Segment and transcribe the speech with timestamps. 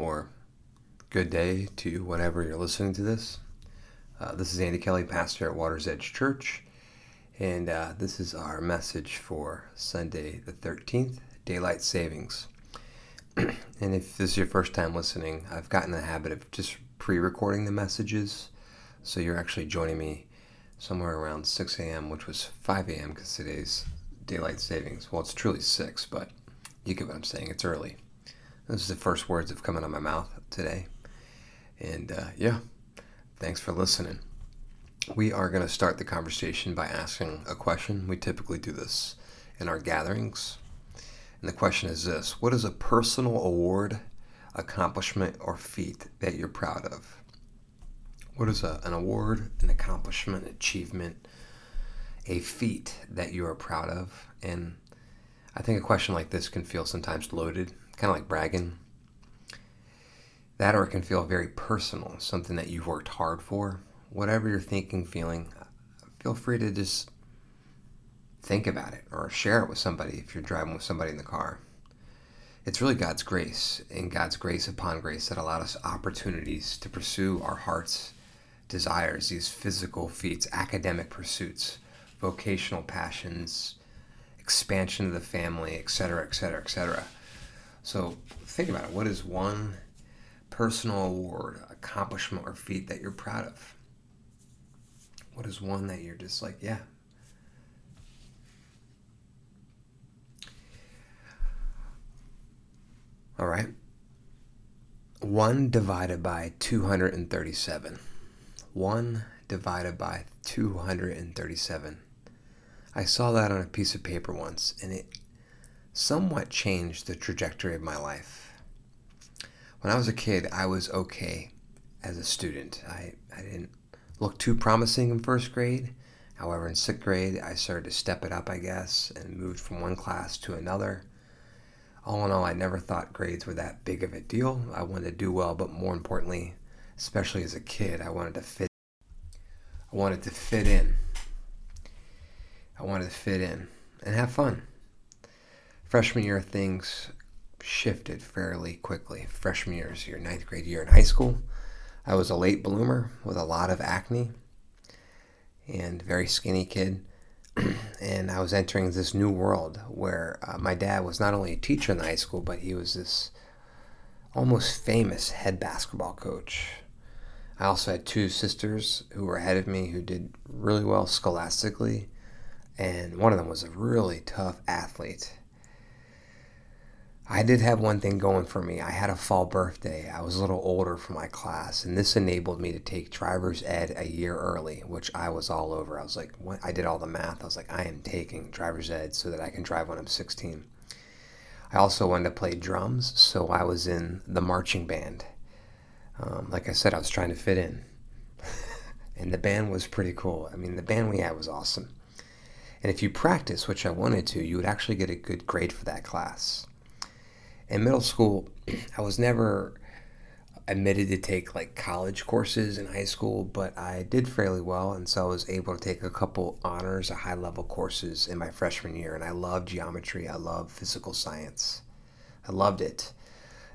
[0.00, 0.30] or
[1.10, 3.38] good day to whenever you're listening to this.
[4.18, 6.62] Uh, this is Andy Kelly, pastor at Water's Edge Church,
[7.38, 12.48] and uh, this is our message for Sunday the 13th, Daylight Savings.
[13.36, 17.18] and if this is your first time listening, I've gotten the habit of just pre
[17.18, 18.48] recording the messages,
[19.02, 20.26] so you're actually joining me
[20.78, 23.10] somewhere around 6 a.m., which was 5 a.m.
[23.10, 23.84] because today's
[24.26, 25.12] daylight savings.
[25.12, 26.30] Well, it's truly 6, but
[26.86, 27.48] you get what I'm saying.
[27.48, 27.96] It's early.
[28.70, 30.86] This is the first words that have come out of my mouth today.
[31.80, 32.60] And uh, yeah,
[33.40, 34.20] thanks for listening.
[35.16, 38.06] We are going to start the conversation by asking a question.
[38.06, 39.16] We typically do this
[39.58, 40.58] in our gatherings.
[40.94, 43.98] And the question is this What is a personal award,
[44.54, 47.16] accomplishment, or feat that you're proud of?
[48.36, 51.26] What is a, an award, an accomplishment, achievement,
[52.26, 54.28] a feat that you are proud of?
[54.44, 54.76] And
[55.56, 58.78] I think a question like this can feel sometimes loaded, kind of like bragging.
[60.56, 63.80] That or it can feel very personal, something that you've worked hard for.
[64.08, 65.52] Whatever you're thinking, feeling,
[66.18, 67.10] feel free to just
[68.42, 71.22] think about it or share it with somebody if you're driving with somebody in the
[71.22, 71.60] car.
[72.64, 77.40] It's really God's grace and God's grace upon grace that allow us opportunities to pursue
[77.42, 78.14] our hearts
[78.68, 81.78] desires, these physical feats, academic pursuits,
[82.20, 83.74] vocational passions,
[84.38, 87.04] expansion of the family, etc., etc., etc.
[87.82, 88.90] So think about it.
[88.90, 89.74] What is one
[90.50, 93.74] personal award, accomplishment, or feat that you're proud of?
[95.34, 96.78] What is one that you're just like, yeah?
[103.38, 103.68] All right.
[105.20, 107.98] 1 divided by 237.
[108.74, 111.98] 1 divided by 237.
[112.94, 115.06] I saw that on a piece of paper once, and it
[115.92, 118.52] somewhat changed the trajectory of my life.
[119.80, 121.52] When I was a kid, I was okay
[122.02, 122.82] as a student.
[122.88, 123.70] I, I didn't
[124.18, 125.94] look too promising in first grade.
[126.34, 129.80] However, in sixth grade, I started to step it up, I guess, and moved from
[129.80, 131.04] one class to another.
[132.06, 134.64] All in all, I never thought grades were that big of a deal.
[134.74, 136.54] I wanted to do well, but more importantly,
[136.96, 138.68] especially as a kid, I wanted to fit.
[139.92, 140.94] I wanted to fit in.
[142.78, 143.68] I wanted to fit in
[144.02, 144.62] and have fun.
[145.90, 147.08] Freshman year, things
[147.60, 149.26] shifted fairly quickly.
[149.28, 151.38] Freshman year is your ninth grade year in high school.
[152.06, 154.30] I was a late bloomer with a lot of acne
[155.66, 157.04] and very skinny kid.
[158.00, 161.56] and I was entering this new world where uh, my dad was not only a
[161.56, 163.32] teacher in the high school, but he was this
[164.32, 166.68] almost famous head basketball coach.
[167.58, 172.10] I also had two sisters who were ahead of me who did really well scholastically,
[172.78, 175.32] and one of them was a really tough athlete.
[177.32, 178.80] I did have one thing going for me.
[178.80, 180.10] I had a fall birthday.
[180.10, 183.62] I was a little older for my class, and this enabled me to take driver's
[183.62, 185.98] ed a year early, which I was all over.
[185.98, 186.58] I was like, what?
[186.64, 187.42] I did all the math.
[187.42, 190.08] I was like, I am taking driver's ed so that I can drive when I'm
[190.08, 190.64] 16.
[191.72, 195.24] I also wanted to play drums, so I was in the marching band
[196.22, 197.84] um, like I said, I was trying to fit in.
[199.16, 200.50] and the band was pretty cool.
[200.52, 201.90] I mean, the band we had was awesome.
[202.82, 205.72] And if you practice, which I wanted to, you would actually get a good grade
[205.72, 206.66] for that class.
[207.70, 208.48] In middle school,
[208.98, 209.74] I was never
[210.66, 215.08] admitted to take like college courses in high school, but I did fairly well, and
[215.08, 218.96] so I was able to take a couple honors, high level courses in my freshman
[218.96, 219.14] year.
[219.14, 221.82] And I loved geometry, I loved physical science,
[222.48, 223.12] I loved it.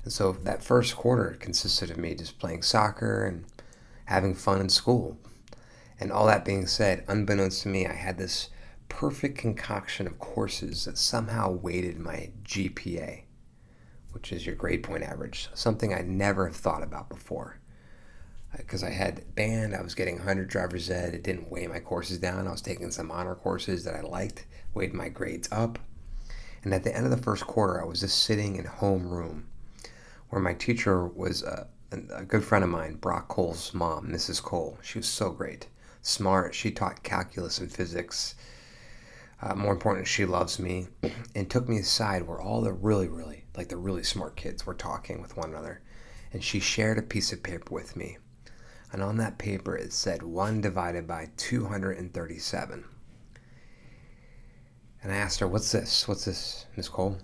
[0.04, 3.46] And so that first quarter consisted of me just playing soccer and
[4.04, 5.16] having fun in school.
[5.98, 8.50] And all that being said, unbeknownst to me, I had this
[8.90, 13.22] perfect concoction of courses that somehow weighted my GPA,
[14.16, 17.58] which is your grade point average, something I never thought about before.
[18.56, 21.80] Because uh, I had band, I was getting 100 driver's ed, it didn't weigh my
[21.80, 22.48] courses down.
[22.48, 25.78] I was taking some honor courses that I liked, weighed my grades up.
[26.64, 29.42] And at the end of the first quarter, I was just sitting in homeroom
[30.30, 34.42] where my teacher was a, a good friend of mine, Brock Cole's mom, Mrs.
[34.42, 34.78] Cole.
[34.80, 35.66] She was so great,
[36.00, 36.54] smart.
[36.54, 38.34] She taught calculus and physics.
[39.42, 40.86] Uh, more important, she loves me
[41.34, 44.74] and took me aside where all the really, really, like the really smart kids were
[44.74, 45.80] talking with one another.
[46.32, 48.18] And she shared a piece of paper with me.
[48.92, 52.84] And on that paper, it said 1 divided by 237.
[55.02, 56.08] And I asked her, What's this?
[56.08, 57.18] What's this, Miss Cole?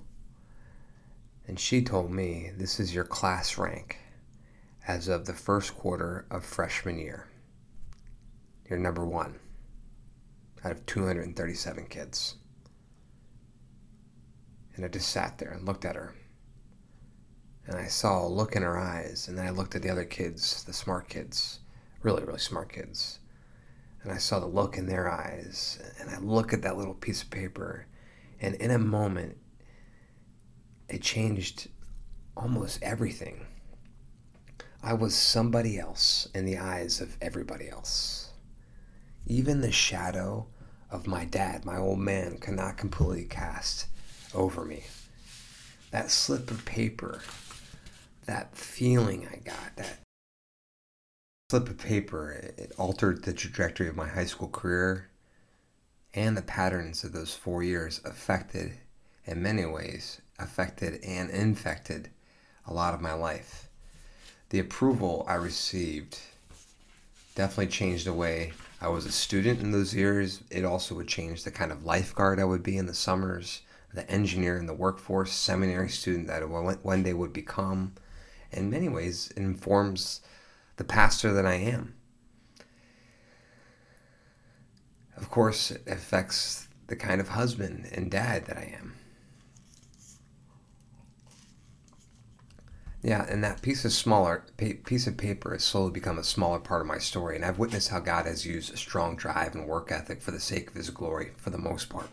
[1.46, 3.98] And she told me this is your class rank
[4.86, 7.28] as of the first quarter of freshman year.
[8.68, 9.38] You're number one
[10.64, 12.36] out of 237 kids.
[14.74, 16.14] And I just sat there and looked at her.
[17.72, 20.04] And I saw a look in her eyes, and then I looked at the other
[20.04, 21.60] kids, the smart kids,
[22.02, 23.18] really, really smart kids.
[24.02, 27.22] And I saw the look in their eyes, and I look at that little piece
[27.22, 27.86] of paper,
[28.42, 29.38] and in a moment,
[30.90, 31.68] it changed
[32.36, 33.46] almost everything.
[34.82, 38.32] I was somebody else in the eyes of everybody else.
[39.26, 40.46] Even the shadow
[40.90, 43.86] of my dad, my old man, could not completely cast
[44.34, 44.82] over me.
[45.90, 47.22] That slip of paper,
[48.26, 50.00] that feeling I got, that
[51.50, 55.08] slip of paper, it altered the trajectory of my high school career
[56.14, 58.72] and the patterns of those four years affected,
[59.24, 62.10] in many ways, affected and infected
[62.66, 63.68] a lot of my life
[64.52, 66.18] the approval I received
[67.34, 68.52] definitely changed the way
[68.82, 70.42] I was a student in those years.
[70.50, 73.62] It also would change the kind of lifeguard I would be in the summers,
[73.94, 77.94] the engineer in the workforce, seminary student that I one day would become.
[78.52, 80.20] In many ways, informs
[80.76, 81.94] the pastor that I am.
[85.16, 88.94] Of course, it affects the kind of husband and dad that I am.
[93.02, 96.82] Yeah, and that piece of smaller piece of paper has slowly become a smaller part
[96.82, 99.90] of my story, and I've witnessed how God has used a strong drive and work
[99.90, 102.08] ethic for the sake of His glory, for the most part.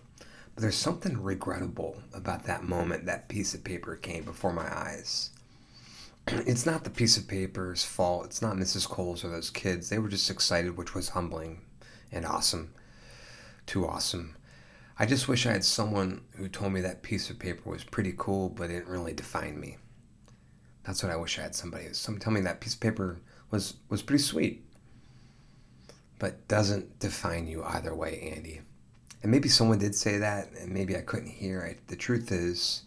[0.55, 5.29] But there's something regrettable about that moment that piece of paper came before my eyes.
[6.27, 8.25] It's not the piece of paper's fault.
[8.25, 8.87] It's not Mrs.
[8.87, 9.89] Cole's or those kids.
[9.89, 11.61] They were just excited, which was humbling
[12.11, 12.73] and awesome.
[13.65, 14.35] Too awesome.
[14.97, 18.13] I just wish I had someone who told me that piece of paper was pretty
[18.17, 19.77] cool, but it didn't really define me.
[20.83, 21.93] That's what I wish I had somebody.
[21.93, 23.19] Someone tell me that piece of paper
[23.51, 24.65] was was pretty sweet,
[26.17, 28.61] but doesn't define you either way, Andy.
[29.21, 31.87] And maybe someone did say that, and maybe I couldn't hear it.
[31.87, 32.83] The truth is,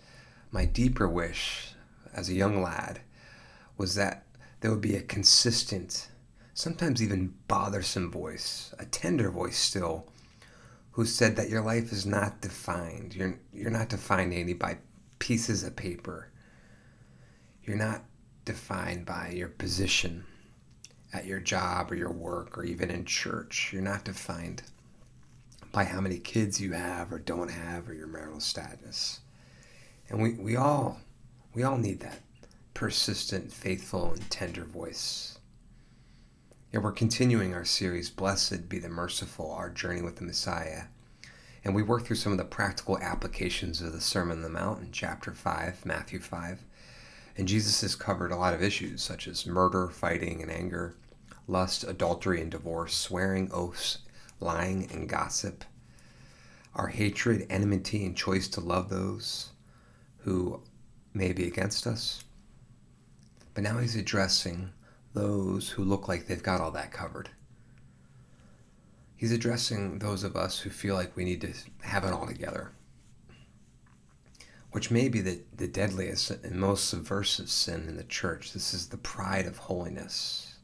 [0.50, 1.75] my deeper wish
[2.14, 3.00] as a young lad
[3.76, 4.26] was that
[4.60, 6.08] there would be a consistent,
[6.54, 10.08] sometimes even bothersome voice, a tender voice still,
[10.92, 13.14] who said that your life is not defined.
[13.14, 14.78] You're, you're not defined, Andy, by
[15.19, 16.32] pieces of paper
[17.64, 18.02] you're not
[18.44, 20.25] defined by your position
[21.12, 23.70] at your job or your work or even in church.
[23.72, 24.62] You're not defined
[25.70, 29.20] by how many kids you have or don't have or your marital status.
[30.08, 30.98] And we, we all
[31.54, 32.20] we all need that
[32.74, 35.38] persistent, faithful, and tender voice.
[36.72, 40.84] Yeah, we're continuing our series, Blessed Be the Merciful, our journey with the Messiah.
[41.64, 44.82] And we work through some of the practical applications of the Sermon on the Mount
[44.82, 46.64] in chapter 5, Matthew 5.
[47.36, 50.96] And Jesus has covered a lot of issues such as murder, fighting, and anger,
[51.46, 53.98] lust, adultery, and divorce, swearing, oaths,
[54.40, 55.64] lying, and gossip,
[56.75, 59.50] our hatred, enmity, and choice to love those
[60.20, 60.62] who
[61.14, 62.25] may be against us.
[63.54, 64.70] But now he's addressing
[65.14, 67.31] those who look like they've got all that covered.
[69.16, 71.52] He's addressing those of us who feel like we need to
[71.82, 72.72] have it all together
[74.72, 78.52] which may be the, the deadliest and most subversive sin in the church.
[78.52, 80.56] This is the pride of holiness.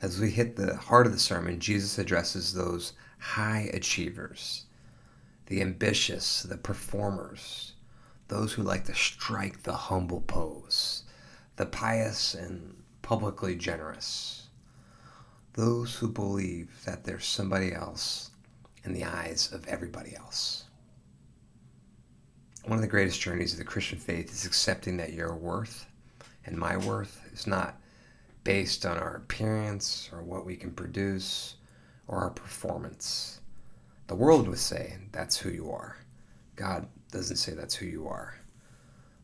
[0.00, 4.66] As we hit the heart of the sermon, Jesus addresses those high achievers,
[5.46, 7.72] the ambitious, the performers,
[8.28, 11.02] those who like to strike the humble pose,
[11.56, 14.48] the pious and publicly generous,
[15.54, 18.30] those who believe that there's somebody else
[18.84, 20.66] in the eyes of everybody else
[22.66, 25.86] one of the greatest journeys of the Christian faith is accepting that your worth
[26.44, 27.80] and my worth is not
[28.42, 31.56] based on our appearance or what we can produce
[32.08, 33.40] or our performance.
[34.08, 35.96] The world would say that's who you are.
[36.56, 38.34] God doesn't say that's who you are.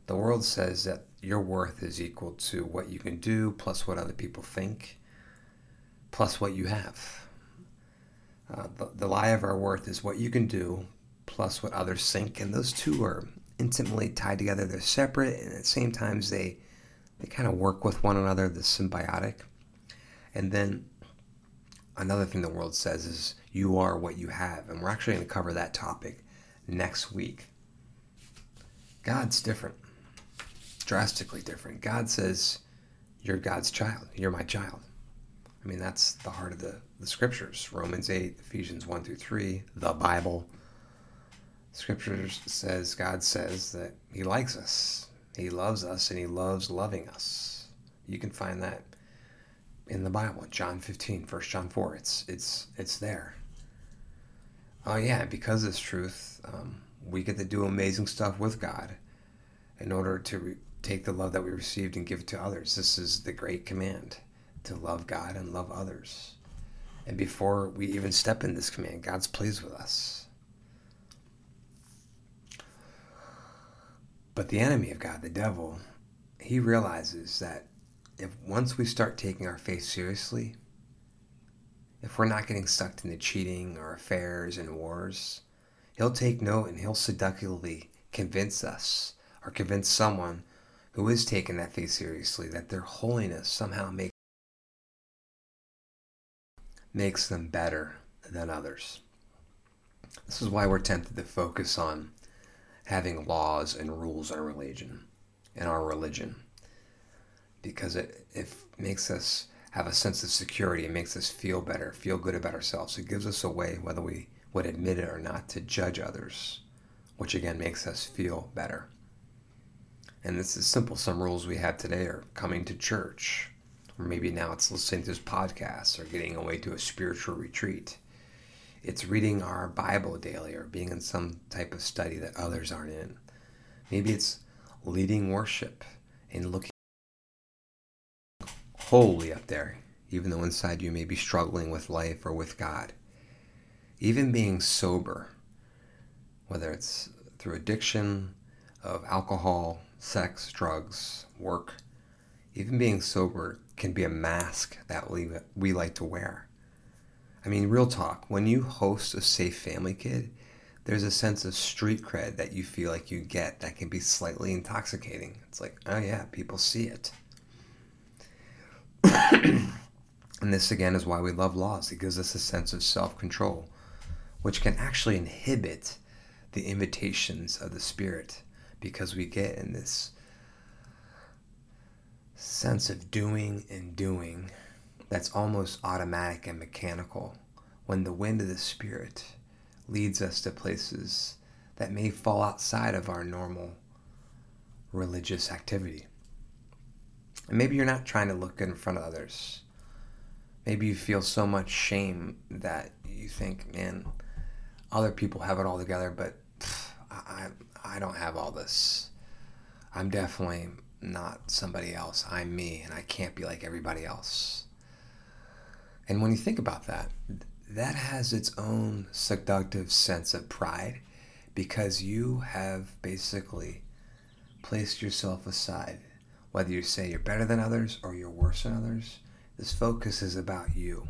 [0.06, 3.96] The world says that your worth is equal to what you can do plus what
[3.96, 4.98] other people think
[6.10, 7.26] plus what you have.
[8.52, 10.86] Uh, the, the lie of our worth is what you can do
[11.26, 13.26] plus what others think, and those two are
[13.58, 14.66] intimately tied together.
[14.66, 16.58] They're separate, and at the same time, they
[17.18, 18.48] they kind of work with one another.
[18.48, 19.36] The symbiotic,
[20.34, 20.84] and then
[21.96, 25.26] another thing the world says is you are what you have, and we're actually going
[25.26, 26.24] to cover that topic
[26.66, 27.46] next week.
[29.02, 29.76] God's different,
[30.92, 31.80] drastically different.
[31.80, 32.58] God says
[33.22, 34.06] you're God's child.
[34.14, 34.78] You're my child.
[35.64, 39.62] I mean, that's the heart of the, the scriptures Romans 8, Ephesians 1 through 3,
[39.76, 40.44] the Bible.
[41.72, 47.08] Scripture says, God says that He likes us, He loves us, and He loves loving
[47.08, 47.68] us.
[48.06, 48.82] You can find that
[49.87, 51.96] in the Bible, John 15, 1 John 4.
[51.96, 53.34] It's, it's, it's there.
[54.84, 58.90] Oh, yeah, because of this truth, um, we get to do amazing stuff with God.
[59.80, 62.74] in order to re- take the love that we received and give it to others.
[62.74, 64.18] This is the great command
[64.64, 66.34] to love God and love others.
[67.06, 70.26] And before we even step in this command, God's pleased with us.
[74.34, 75.78] But the enemy of God, the devil,
[76.40, 77.66] he realizes that
[78.18, 80.54] if once we start taking our faith seriously,
[82.02, 85.42] if we're not getting sucked into cheating or affairs and wars,
[85.96, 90.42] he'll take note and he'll seductively convince us or convince someone
[90.92, 94.12] who is taking that faith seriously that their holiness somehow makes
[96.94, 97.96] makes them better
[98.30, 99.00] than others.
[100.26, 102.11] This is why we're tempted to focus on
[102.84, 105.04] having laws and rules in our religion,
[105.56, 106.34] in our religion,
[107.62, 110.84] because it, it makes us have a sense of security.
[110.84, 112.99] It makes us feel better, feel good about ourselves.
[112.99, 116.61] It gives us a way, whether we would admit it or not, to judge others,
[117.16, 118.88] which again makes us feel better.
[120.24, 120.94] And this is simple.
[120.94, 123.50] Some rules we have today are coming to church,
[123.98, 127.98] or maybe now it's listening to this podcast or getting away to a spiritual retreat.
[128.84, 132.92] It's reading our Bible daily or being in some type of study that others aren't
[132.92, 133.16] in.
[133.90, 134.40] Maybe it's
[134.84, 135.84] leading worship
[136.32, 136.70] and looking
[138.76, 139.78] holy up there,
[140.10, 142.92] even though inside you may be struggling with life or with God.
[143.98, 145.30] Even being sober,
[146.46, 148.34] whether it's through addiction
[148.84, 151.75] of alcohol, sex, drugs, work,
[152.56, 156.49] even being sober can be a mask that we, we like to wear.
[157.47, 160.30] I mean, real talk, when you host a safe family kid,
[160.85, 164.00] there's a sense of street cred that you feel like you get that can be
[164.00, 165.38] slightly intoxicating.
[165.49, 167.12] It's like, oh yeah, people see it.
[170.42, 171.92] and this again is why we love laws.
[171.92, 173.68] It gives us a sense of self control,
[174.42, 175.97] which can actually inhibit
[176.52, 178.41] the invitations of the Spirit
[178.82, 180.10] because we get in this
[182.34, 184.50] sense of doing and doing
[185.08, 187.36] that's almost automatic and mechanical
[187.86, 189.24] when the wind of the Spirit
[189.88, 191.36] leads us to places
[191.76, 193.70] that may fall outside of our normal
[194.92, 196.06] religious activity.
[197.48, 199.62] And maybe you're not trying to look good in front of others.
[200.66, 204.06] Maybe you feel so much shame that you think, man,
[204.90, 207.48] other people have it all together, but pff, I,
[207.92, 209.11] I don't have all this.
[209.94, 210.68] I'm definitely
[211.02, 212.25] not somebody else.
[212.30, 214.64] I'm me, and I can't be like everybody else.
[216.08, 217.11] And when you think about that,
[217.68, 221.00] that has its own seductive sense of pride
[221.54, 223.82] because you have basically
[224.62, 226.00] placed yourself aside.
[226.50, 229.18] Whether you say you're better than others or you're worse than others,
[229.58, 231.08] this focus is about you.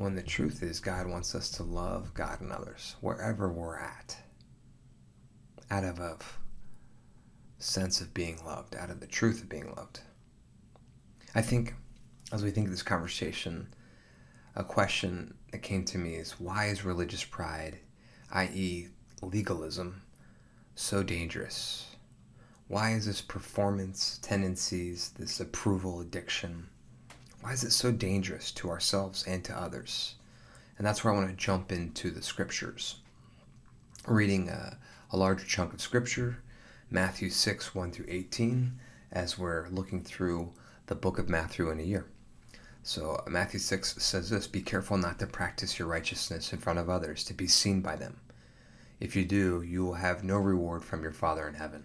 [0.00, 4.16] When the truth is God wants us to love God and others wherever we're at,
[5.70, 6.16] out of a
[7.58, 10.00] sense of being loved, out of the truth of being loved.
[11.34, 11.74] I think
[12.32, 13.74] as we think of this conversation,
[14.56, 17.80] a question that came to me is why is religious pride,
[18.32, 18.88] i.e.,
[19.20, 20.00] legalism,
[20.76, 21.94] so dangerous?
[22.68, 26.70] Why is this performance tendencies, this approval addiction,
[27.40, 30.14] why is it so dangerous to ourselves and to others?
[30.76, 32.96] And that's where I want to jump into the scriptures.
[34.06, 34.78] Reading a,
[35.10, 36.38] a larger chunk of scripture,
[36.90, 38.78] Matthew 6, 1 through 18,
[39.12, 40.52] as we're looking through
[40.86, 42.06] the book of Matthew in a year.
[42.82, 46.88] So, Matthew 6 says this Be careful not to practice your righteousness in front of
[46.88, 48.20] others to be seen by them.
[49.00, 51.84] If you do, you will have no reward from your Father in heaven.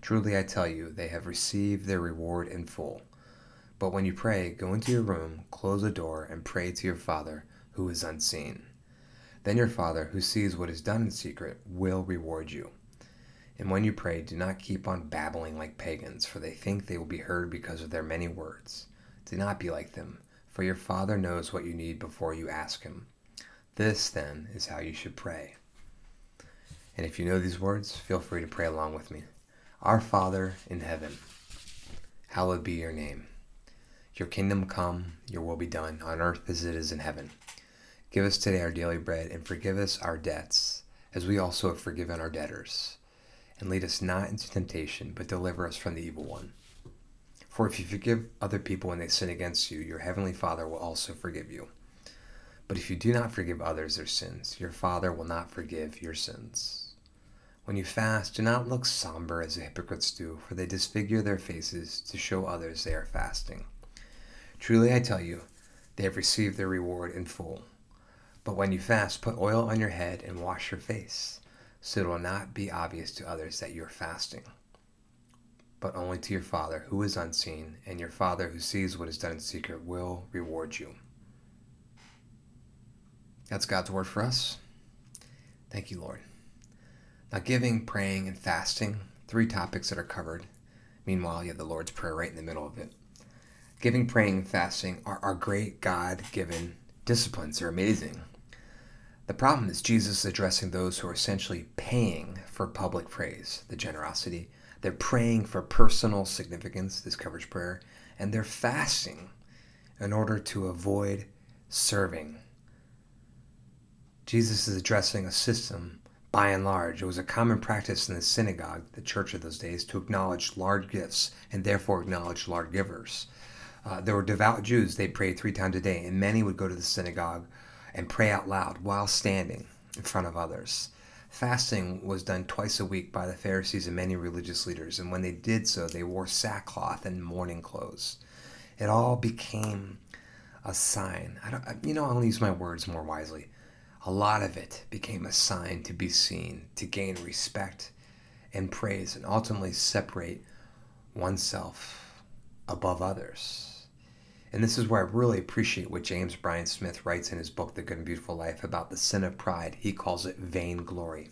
[0.00, 3.02] Truly I tell you, they have received their reward in full.
[3.78, 6.96] But when you pray, go into your room, close the door, and pray to your
[6.96, 8.62] Father who is unseen.
[9.44, 12.70] Then your Father, who sees what is done in secret, will reward you.
[13.58, 16.98] And when you pray, do not keep on babbling like pagans, for they think they
[16.98, 18.86] will be heard because of their many words.
[19.24, 22.82] Do not be like them, for your Father knows what you need before you ask
[22.82, 23.06] Him.
[23.74, 25.54] This, then, is how you should pray.
[26.96, 29.22] And if you know these words, feel free to pray along with me.
[29.80, 31.18] Our Father in heaven,
[32.26, 33.28] hallowed be your name.
[34.16, 37.30] Your kingdom come, your will be done, on earth as it is in heaven.
[38.10, 40.82] Give us today our daily bread, and forgive us our debts,
[41.14, 42.96] as we also have forgiven our debtors.
[43.60, 46.52] and lead us not into temptation, but deliver us from the evil one.
[47.48, 50.78] For if you forgive other people when they sin against you, your heavenly Father will
[50.78, 51.68] also forgive you.
[52.68, 56.14] But if you do not forgive others their sins, your Father will not forgive your
[56.14, 56.87] sins.
[57.68, 61.36] When you fast, do not look somber as the hypocrites do, for they disfigure their
[61.36, 63.66] faces to show others they are fasting.
[64.58, 65.42] Truly I tell you,
[65.96, 67.60] they have received their reward in full.
[68.42, 71.40] But when you fast, put oil on your head and wash your face,
[71.82, 74.44] so it will not be obvious to others that you are fasting,
[75.78, 79.18] but only to your Father who is unseen, and your Father who sees what is
[79.18, 80.94] done in secret will reward you.
[83.50, 84.56] That's God's word for us.
[85.68, 86.20] Thank you, Lord.
[87.32, 90.46] Now, giving, praying, and fasting, three topics that are covered.
[91.04, 92.92] Meanwhile, you have the Lord's Prayer right in the middle of it.
[93.80, 97.58] Giving, praying, and fasting are, are great God given disciplines.
[97.58, 98.22] They're amazing.
[99.26, 103.76] The problem is Jesus is addressing those who are essentially paying for public praise, the
[103.76, 104.48] generosity.
[104.80, 107.82] They're praying for personal significance, this covers prayer,
[108.18, 109.28] and they're fasting
[110.00, 111.26] in order to avoid
[111.68, 112.38] serving.
[114.24, 118.20] Jesus is addressing a system by and large, it was a common practice in the
[118.20, 123.26] synagogue, the church of those days, to acknowledge large gifts and therefore acknowledge large givers.
[123.84, 126.68] Uh, there were devout Jews, they prayed three times a day, and many would go
[126.68, 127.46] to the synagogue
[127.94, 129.66] and pray out loud while standing
[129.96, 130.90] in front of others.
[131.30, 135.22] Fasting was done twice a week by the Pharisees and many religious leaders, and when
[135.22, 138.18] they did so, they wore sackcloth and mourning clothes.
[138.78, 139.98] It all became
[140.64, 141.38] a sign.
[141.42, 143.48] I don't, you know, I'll use my words more wisely
[144.08, 147.92] a lot of it became a sign to be seen, to gain respect
[148.54, 150.42] and praise, and ultimately separate
[151.14, 152.22] oneself
[152.70, 153.84] above others.
[154.50, 157.74] And this is where I really appreciate what James Bryan Smith writes in his book,
[157.74, 159.76] The Good and Beautiful Life, about the sin of pride.
[159.78, 161.28] He calls it vainglory.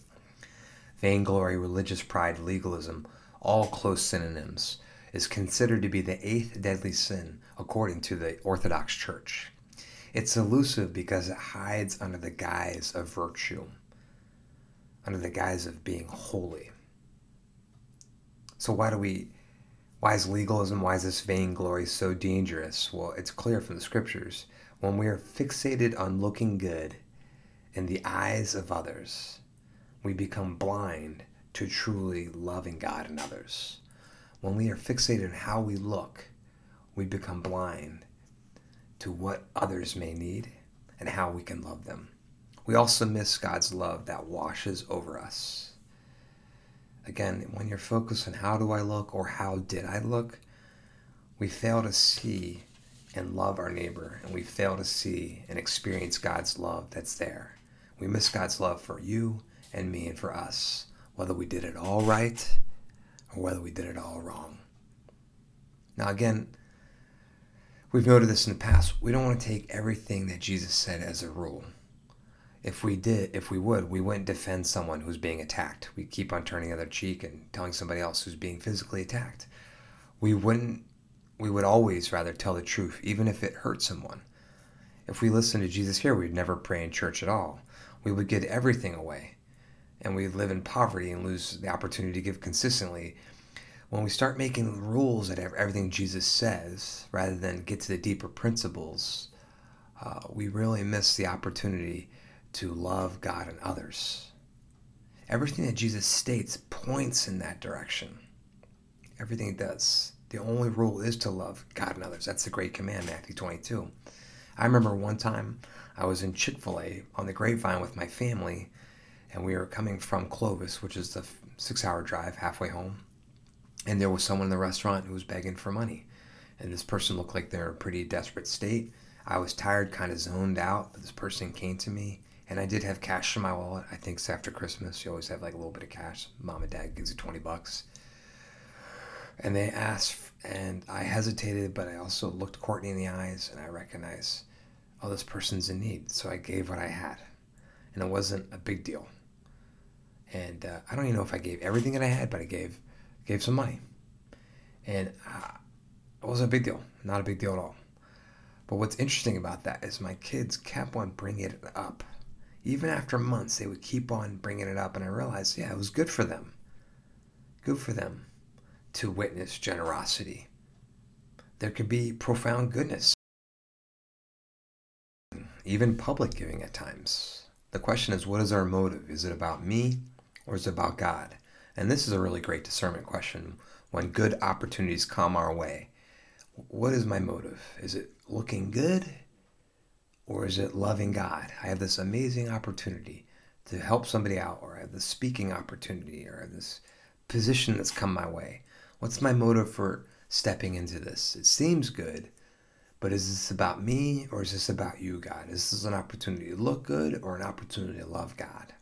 [0.99, 3.07] Vainglory, religious pride, legalism,
[3.41, 4.81] all close synonyms,
[5.15, 9.51] is considered to be the eighth deadly sin according to the Orthodox Church.
[10.17, 13.67] It's elusive because it hides under the guise of virtue,
[15.05, 16.71] under the guise of being holy.
[18.57, 19.29] So why do we
[20.01, 22.95] why is legalism, why is this vainglory so dangerous?
[22.95, 24.47] Well, it's clear from the scriptures.
[24.81, 26.97] When we are fixated on looking good
[27.75, 29.41] in the eyes of others,
[30.03, 33.81] we become blind to truly loving God and others.
[34.41, 36.25] When we are fixated on how we look,
[36.95, 38.06] we become blind
[39.01, 40.51] to what others may need
[40.99, 42.09] and how we can love them.
[42.65, 45.73] We also miss God's love that washes over us.
[47.07, 50.41] Again, when you're focused on how do I look or how did I look,
[51.39, 52.65] we fail to see
[53.15, 57.57] and love our neighbor, and we fail to see and experience God's love that's there.
[57.99, 59.41] We miss God's love for you
[59.73, 62.59] and me and for us, whether we did it all right
[63.35, 64.59] or whether we did it all wrong.
[65.97, 66.49] Now, again,
[67.93, 69.01] We've noted this in the past.
[69.01, 71.65] We don't want to take everything that Jesus said as a rule.
[72.65, 75.91] If we did, if we would, we wouldn't defend someone who's being attacked.
[75.95, 79.47] We keep on turning the other cheek and telling somebody else who's being physically attacked.
[80.21, 80.83] We wouldn't.
[81.39, 84.23] We would always rather tell the truth, even if it hurt someone.
[85.07, 87.61] If we listened to Jesus here, we'd never pray in church at all.
[88.03, 89.37] We would give everything away,
[90.03, 93.15] and we'd live in poverty and lose the opportunity to give consistently
[93.89, 98.29] when we start making rules at everything Jesus says, rather than get to the deeper
[98.29, 99.29] principles,
[100.03, 102.11] uh, we really miss the opportunity
[102.55, 104.33] to love God and others.
[105.29, 108.19] Everything that Jesus states points in that direction.
[109.21, 110.13] Everything it does.
[110.31, 112.25] The only rule is to love God and others.
[112.25, 113.89] That's the great command, Matthew 22.
[114.59, 115.61] I remember one time
[115.97, 118.69] I was in Chick fil A on the grapevine with my family,
[119.33, 121.25] and we were coming from Clovis, which is the
[121.57, 122.97] six hour drive halfway home
[123.87, 126.07] and there was someone in the restaurant who was begging for money.
[126.59, 128.93] And this person looked like they're in a pretty desperate state.
[129.27, 132.67] I was tired kind of zoned out but this person came to me and i
[132.67, 133.85] did have cash in my wallet.
[133.91, 136.29] I think after christmas you always have like a little bit of cash.
[136.41, 137.85] Mom and dad gives you 20 bucks.
[139.41, 143.61] And they asked and i hesitated but i also looked courtney in the eyes and
[143.61, 144.45] i recognized
[145.03, 146.11] oh this person's in need.
[146.11, 147.19] So i gave what i had.
[147.95, 149.07] And it wasn't a big deal.
[150.33, 152.45] And uh, i don't even know if i gave everything that i had but i
[152.45, 152.79] gave
[153.27, 153.81] gave some money.
[154.87, 155.51] And uh,
[156.23, 157.75] it wasn't a big deal, not a big deal at all.
[158.67, 162.03] But what's interesting about that is my kids kept on bringing it up.
[162.65, 164.97] Even after months, they would keep on bringing it up.
[164.97, 166.53] And I realized, yeah, it was good for them.
[167.65, 168.27] Good for them
[168.95, 170.49] to witness generosity.
[171.59, 173.15] There could be profound goodness,
[175.65, 177.45] even public giving at times.
[177.71, 179.11] The question is, what is our motive?
[179.11, 179.99] Is it about me
[180.47, 181.37] or is it about God?
[181.77, 183.59] And this is a really great discernment question.
[183.91, 185.91] When good opportunities come our way,
[186.69, 187.63] what is my motive?
[187.81, 189.05] Is it looking good
[190.27, 191.53] or is it loving God?
[191.63, 193.27] I have this amazing opportunity
[193.67, 196.81] to help somebody out, or I have this speaking opportunity, or this
[197.29, 198.63] position that's come my way.
[199.01, 201.37] What's my motive for stepping into this?
[201.37, 202.29] It seems good,
[203.01, 205.49] but is this about me or is this about you, God?
[205.49, 208.73] Is this an opportunity to look good or an opportunity to love God?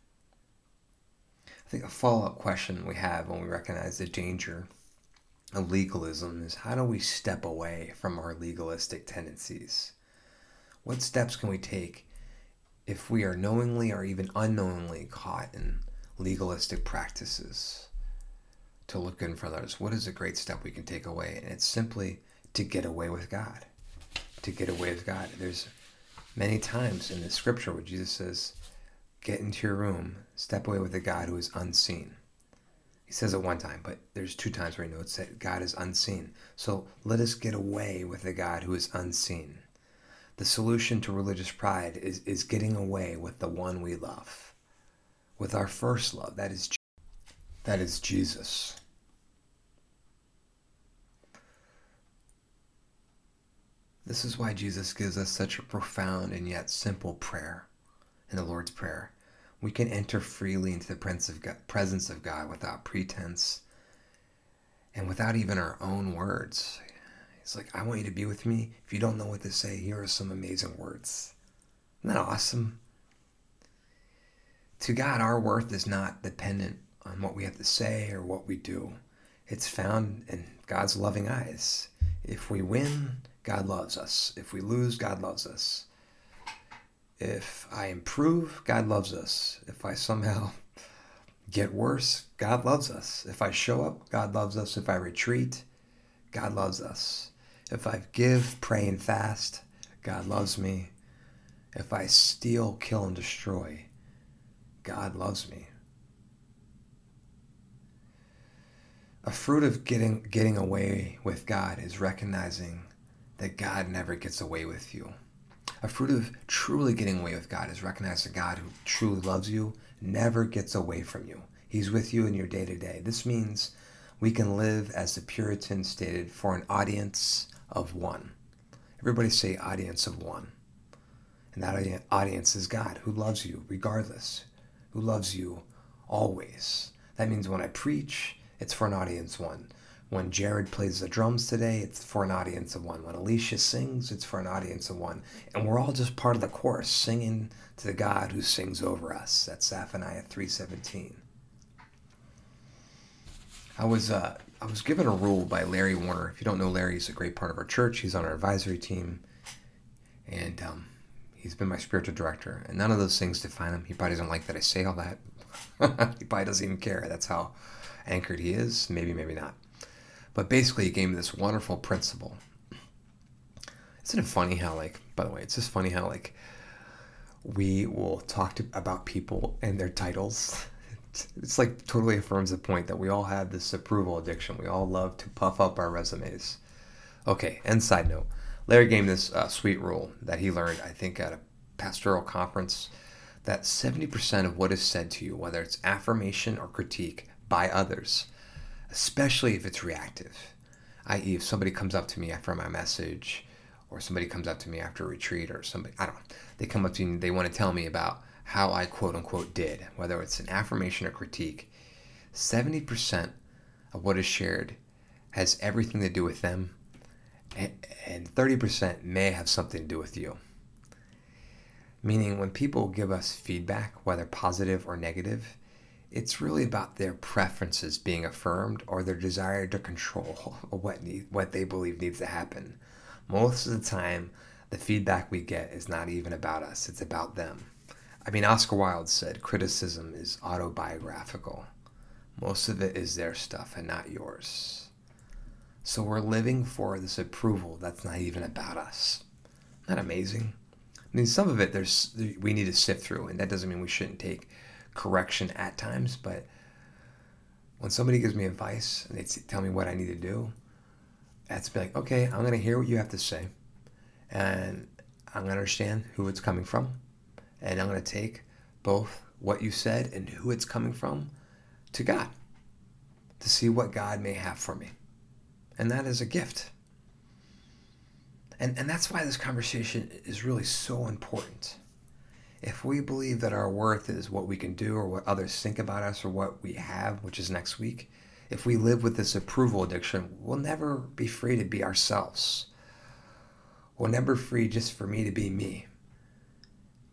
[1.65, 4.67] I think a follow up question we have when we recognize the danger
[5.53, 9.93] of legalism is how do we step away from our legalistic tendencies?
[10.83, 12.05] What steps can we take
[12.85, 15.79] if we are knowingly or even unknowingly caught in
[16.19, 17.87] legalistic practices
[18.87, 19.79] to look good for others?
[19.79, 21.39] What is a great step we can take away?
[21.41, 22.19] And it's simply
[22.53, 23.65] to get away with God.
[24.43, 25.29] To get away with God.
[25.39, 25.67] There's
[26.35, 28.53] many times in the scripture where Jesus says,
[29.25, 32.13] Get into your room, step away with a God who is unseen.
[33.07, 35.73] He says it one time, but there's two times where he notes that God is
[35.73, 36.31] unseen.
[36.55, 39.57] So let us get away with a God who is unseen.
[40.37, 44.53] The solution to religious pride is, is getting away with the one we love,
[45.39, 46.35] with our first love.
[46.35, 46.69] That is,
[47.63, 48.79] that is Jesus.
[54.05, 57.65] This is why Jesus gives us such a profound and yet simple prayer
[58.29, 59.11] in the Lord's Prayer.
[59.65, 63.61] We can enter freely into the presence of God without pretense
[64.93, 66.79] and without even our own words.
[67.41, 68.73] It's like, I want you to be with me.
[68.85, 71.33] If you don't know what to say, here are some amazing words.
[72.03, 72.79] Isn't that awesome?
[74.81, 78.47] To God, our worth is not dependent on what we have to say or what
[78.47, 78.93] we do.
[79.47, 81.87] It's found in God's loving eyes.
[82.23, 84.31] If we win, God loves us.
[84.37, 85.85] If we lose, God loves us.
[87.19, 89.61] If I improve, God loves us.
[89.67, 90.51] If I somehow
[91.51, 93.25] get worse, God loves us.
[93.27, 94.75] If I show up, God loves us.
[94.75, 95.63] If I retreat,
[96.31, 97.31] God loves us.
[97.71, 99.61] If I give, pray, and fast,
[100.03, 100.89] God loves me.
[101.75, 103.85] If I steal, kill, and destroy,
[104.83, 105.67] God loves me.
[109.23, 112.83] A fruit of getting, getting away with God is recognizing
[113.37, 115.13] that God never gets away with you.
[115.83, 119.73] A fruit of truly getting away with God is recognizing God who truly loves you
[120.01, 121.41] never gets away from you.
[121.67, 123.01] He's with you in your day to day.
[123.03, 123.71] This means
[124.19, 128.31] we can live, as the Puritan stated, for an audience of one.
[128.99, 130.51] Everybody say audience of one.
[131.53, 134.45] And that audience is God who loves you regardless,
[134.91, 135.61] who loves you
[136.07, 136.91] always.
[137.17, 139.69] That means when I preach, it's for an audience one.
[140.09, 143.03] When Jared plays the drums today, it's for an audience of one.
[143.03, 145.23] When Alicia sings, it's for an audience of one.
[145.53, 149.13] And we're all just part of the chorus, singing to the God who sings over
[149.13, 149.45] us.
[149.45, 151.13] That's Zephaniah 3.17.
[153.77, 156.31] I was uh, I was given a rule by Larry Warner.
[156.33, 157.99] If you don't know Larry, he's a great part of our church.
[157.99, 159.21] He's on our advisory team,
[160.29, 160.85] and um,
[161.33, 162.63] he's been my spiritual director.
[162.69, 163.83] And none of those things define him.
[163.83, 165.17] He probably doesn't like that I say all that.
[166.19, 167.05] he probably doesn't even care.
[167.09, 167.51] That's how
[168.07, 168.89] anchored he is.
[168.89, 169.55] Maybe, maybe not.
[170.35, 172.37] But basically, he gave me this wonderful principle.
[174.03, 176.35] Isn't it funny how, like, by the way, it's just funny how, like,
[177.43, 180.67] we will talk to, about people and their titles.
[181.09, 184.57] It's, it's like totally affirms the point that we all have this approval addiction.
[184.57, 186.57] We all love to puff up our resumes.
[187.25, 188.27] Okay, and side note,
[188.67, 191.39] Larry gave this uh, sweet rule that he learned, I think, at a
[191.77, 192.89] pastoral conference
[193.45, 198.25] that 70% of what is said to you, whether it's affirmation or critique by others,
[198.91, 200.37] especially if it's reactive,
[201.07, 203.45] i.e., if somebody comes up to me after my message,
[203.89, 206.65] or somebody comes up to me after a retreat, or somebody, I don't know, they
[206.65, 209.85] come up to me, they want to tell me about how I quote unquote did,
[209.95, 211.71] whether it's an affirmation or critique,
[212.33, 213.31] 70%
[213.93, 214.75] of what is shared
[215.31, 216.75] has everything to do with them,
[217.55, 220.37] and 30% may have something to do with you.
[222.03, 225.57] Meaning, when people give us feedback, whether positive or negative,
[226.15, 231.51] it's really about their preferences being affirmed or their desire to control what need, what
[231.51, 232.79] they believe needs to happen.
[233.27, 234.31] Most of the time,
[234.69, 237.65] the feedback we get is not even about us; it's about them.
[238.25, 241.65] I mean, Oscar Wilde said criticism is autobiographical.
[242.41, 244.87] Most of it is their stuff and not yours.
[245.83, 249.23] So we're living for this approval that's not even about us.
[249.87, 250.53] Not amazing.
[250.97, 253.81] I mean, some of it there's we need to sift through, and that doesn't mean
[253.81, 254.47] we shouldn't take
[254.95, 256.17] correction at times.
[256.17, 256.45] But
[257.77, 260.51] when somebody gives me advice and they tell me what I need to do,
[261.47, 263.47] that's like, okay, I'm gonna hear what you have to say,
[264.31, 264.87] and
[265.33, 266.99] I'm gonna understand who it's coming from,
[267.61, 268.43] and I'm going to take
[268.83, 271.29] both what you said and who it's coming from
[271.93, 272.27] to God.
[273.39, 274.89] to see what God may have for me.
[275.77, 276.71] And that is a gift.
[278.59, 281.75] And, and that's why this conversation is really so important.
[282.65, 285.77] If we believe that our worth is what we can do or what others think
[285.77, 288.09] about us or what we have, which is next week,
[288.49, 292.65] if we live with this approval addiction, we'll never be free to be ourselves.
[293.99, 295.85] We'll never free just for me to be me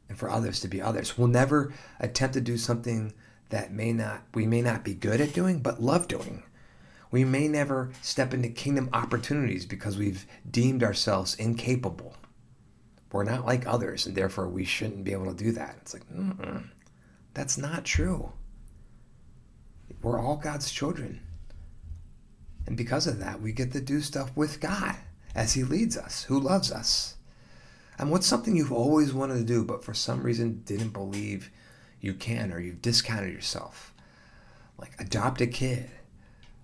[0.09, 1.19] and for others to be others.
[1.19, 3.13] We'll never attempt to do something
[3.51, 6.45] that may not we may not be good at doing but love doing.
[7.11, 12.17] We may never step into kingdom opportunities because we've deemed ourselves incapable.
[13.13, 15.77] We're not like others, and therefore we shouldn't be able to do that.
[15.83, 16.65] It's like, Mm-mm.
[17.35, 18.33] that's not true.
[20.03, 21.21] We're all God's children.
[22.67, 24.97] And because of that, we get to do stuff with God
[25.35, 27.17] as He leads us, who loves us.
[27.99, 31.51] And what's something you've always wanted to do, but for some reason didn't believe
[32.01, 33.93] you can, or you've discounted yourself?
[34.79, 35.91] Like adopt a kid,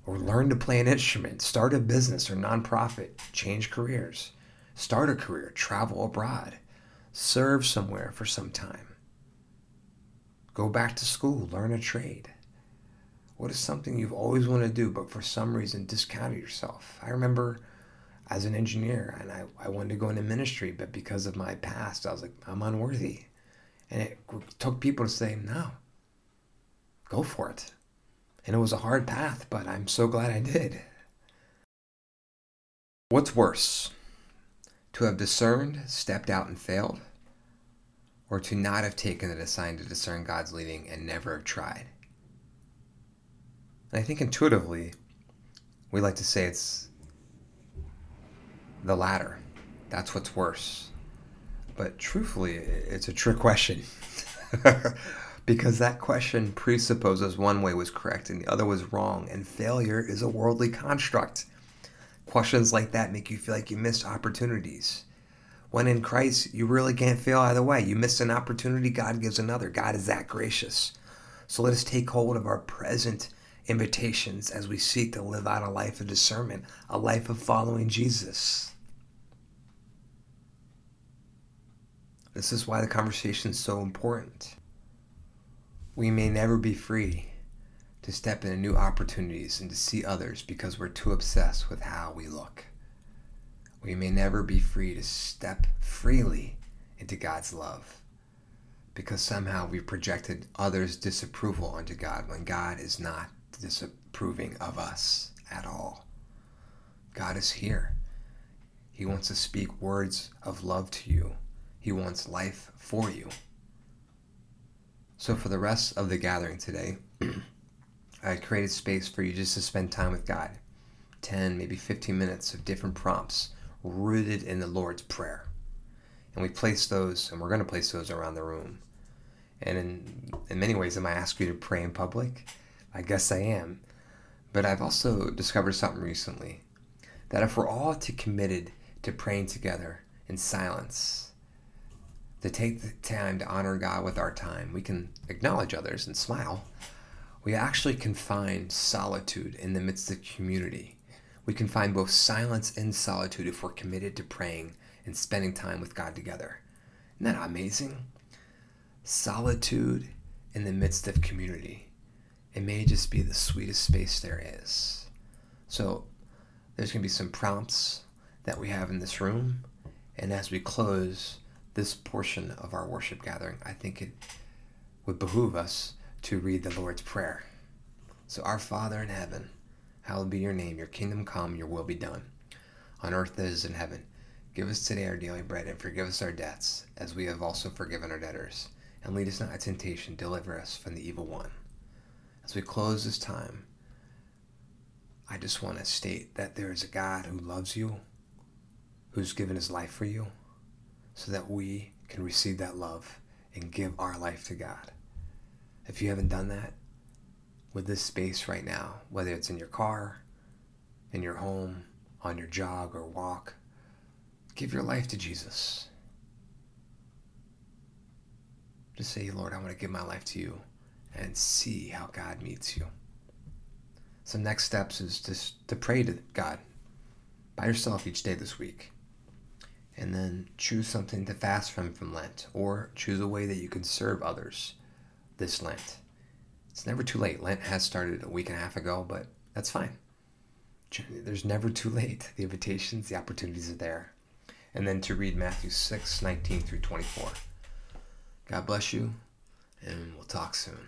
[0.06, 4.32] or learn to play an instrument, start a business or nonprofit, change careers,
[4.78, 6.56] start a career, travel abroad,
[7.12, 8.94] serve somewhere for some time,
[10.54, 12.32] go back to school, learn a trade.
[13.36, 16.96] What is something you've always wanted to do, but for some reason discounted yourself?
[17.02, 17.58] I remember
[18.30, 21.56] as an engineer and I, I wanted to go into ministry, but because of my
[21.56, 23.22] past, I was like, I'm unworthy.
[23.90, 24.18] And it
[24.60, 25.72] took people to say, no,
[27.08, 27.72] go for it.
[28.46, 30.80] And it was a hard path, but I'm so glad I did.
[33.08, 33.90] What's worse?
[34.98, 36.98] To have discerned, stepped out, and failed?
[38.30, 41.86] Or to not have taken the time to discern God's leading and never have tried?
[43.92, 44.94] And I think intuitively,
[45.92, 46.88] we like to say it's
[48.82, 49.38] the latter.
[49.88, 50.88] That's what's worse.
[51.76, 53.84] But truthfully, it's a trick question.
[55.46, 60.00] because that question presupposes one way was correct and the other was wrong, and failure
[60.00, 61.44] is a worldly construct.
[62.28, 65.04] Questions like that make you feel like you missed opportunities.
[65.70, 67.82] When in Christ, you really can't fail either way.
[67.82, 69.68] You miss an opportunity, God gives another.
[69.68, 70.92] God is that gracious.
[71.46, 73.30] So let us take hold of our present
[73.66, 77.88] invitations as we seek to live out a life of discernment, a life of following
[77.88, 78.72] Jesus.
[82.34, 84.54] This is why the conversation is so important
[85.96, 87.26] we may never be free
[88.02, 92.12] to step into new opportunities and to see others because we're too obsessed with how
[92.14, 92.64] we look.
[93.82, 96.56] We may never be free to step freely
[96.98, 98.00] into God's love
[98.94, 103.28] because somehow we've projected others' disapproval onto God when God is not
[103.60, 106.04] disapproving of us at all.
[107.14, 107.94] God is here.
[108.90, 111.36] He wants to speak words of love to you.
[111.78, 113.28] He wants life for you.
[115.16, 116.98] So for the rest of the gathering today,
[118.22, 120.50] I created space for you just to spend time with God.
[121.22, 123.50] 10, maybe 15 minutes of different prompts
[123.82, 125.44] rooted in the Lord's Prayer.
[126.34, 128.78] And we place those, and we're going to place those around the room.
[129.62, 132.46] And in, in many ways, am I ask you to pray in public?
[132.94, 133.80] I guess I am.
[134.52, 136.60] But I've also discovered something recently
[137.30, 141.28] that if we're all too committed to praying together in silence,
[142.40, 144.72] to take the time to honor God with our time.
[144.72, 146.64] We can acknowledge others and smile.
[147.48, 150.98] We actually can find solitude in the midst of community.
[151.46, 154.74] We can find both silence and solitude if we're committed to praying
[155.06, 156.60] and spending time with God together.
[157.18, 158.04] Isn't that amazing?
[159.02, 160.08] Solitude
[160.52, 161.88] in the midst of community.
[162.52, 165.06] It may just be the sweetest space there is.
[165.68, 166.04] So,
[166.76, 168.02] there's going to be some prompts
[168.44, 169.64] that we have in this room.
[170.18, 171.38] And as we close,
[171.72, 174.10] this portion of our worship gathering, I think it
[175.06, 175.94] would behoove us
[176.28, 177.42] to read the Lord's Prayer.
[178.26, 179.48] So, Our Father in heaven,
[180.02, 182.22] hallowed be your name, your kingdom come, your will be done,
[183.02, 184.04] on earth as in heaven.
[184.54, 187.70] Give us today our daily bread, and forgive us our debts, as we have also
[187.70, 188.68] forgiven our debtors.
[189.02, 191.48] And lead us not into temptation, deliver us from the evil one.
[192.44, 193.64] As we close this time,
[195.30, 197.96] I just want to state that there is a God who loves you,
[199.12, 200.26] who's given his life for you,
[201.14, 203.18] so that we can receive that love
[203.54, 204.92] and give our life to God.
[205.88, 206.74] If you haven't done that
[207.72, 210.22] with this space right now, whether it's in your car,
[211.12, 211.84] in your home,
[212.22, 213.54] on your jog or walk,
[214.54, 215.88] give your life to Jesus.
[218.96, 220.60] Just say, Lord, I want to give my life to you
[221.14, 222.84] and see how God meets you.
[224.24, 226.58] Some next steps is just to pray to God
[227.56, 228.90] by yourself each day this week
[229.96, 233.68] and then choose something to fast from from Lent, or choose a way that you
[233.68, 234.74] can serve others
[235.38, 235.96] this Lent.
[236.70, 237.42] It's never too late.
[237.42, 239.26] Lent has started a week and a half ago, but
[239.58, 239.98] That's fine.
[241.10, 242.30] There's never too late.
[242.36, 244.12] The invitations, the opportunities are there.
[244.72, 247.28] And then to read Matthew 6, 19 through 24.
[248.48, 249.12] God bless you,
[249.84, 250.78] and we'll talk soon.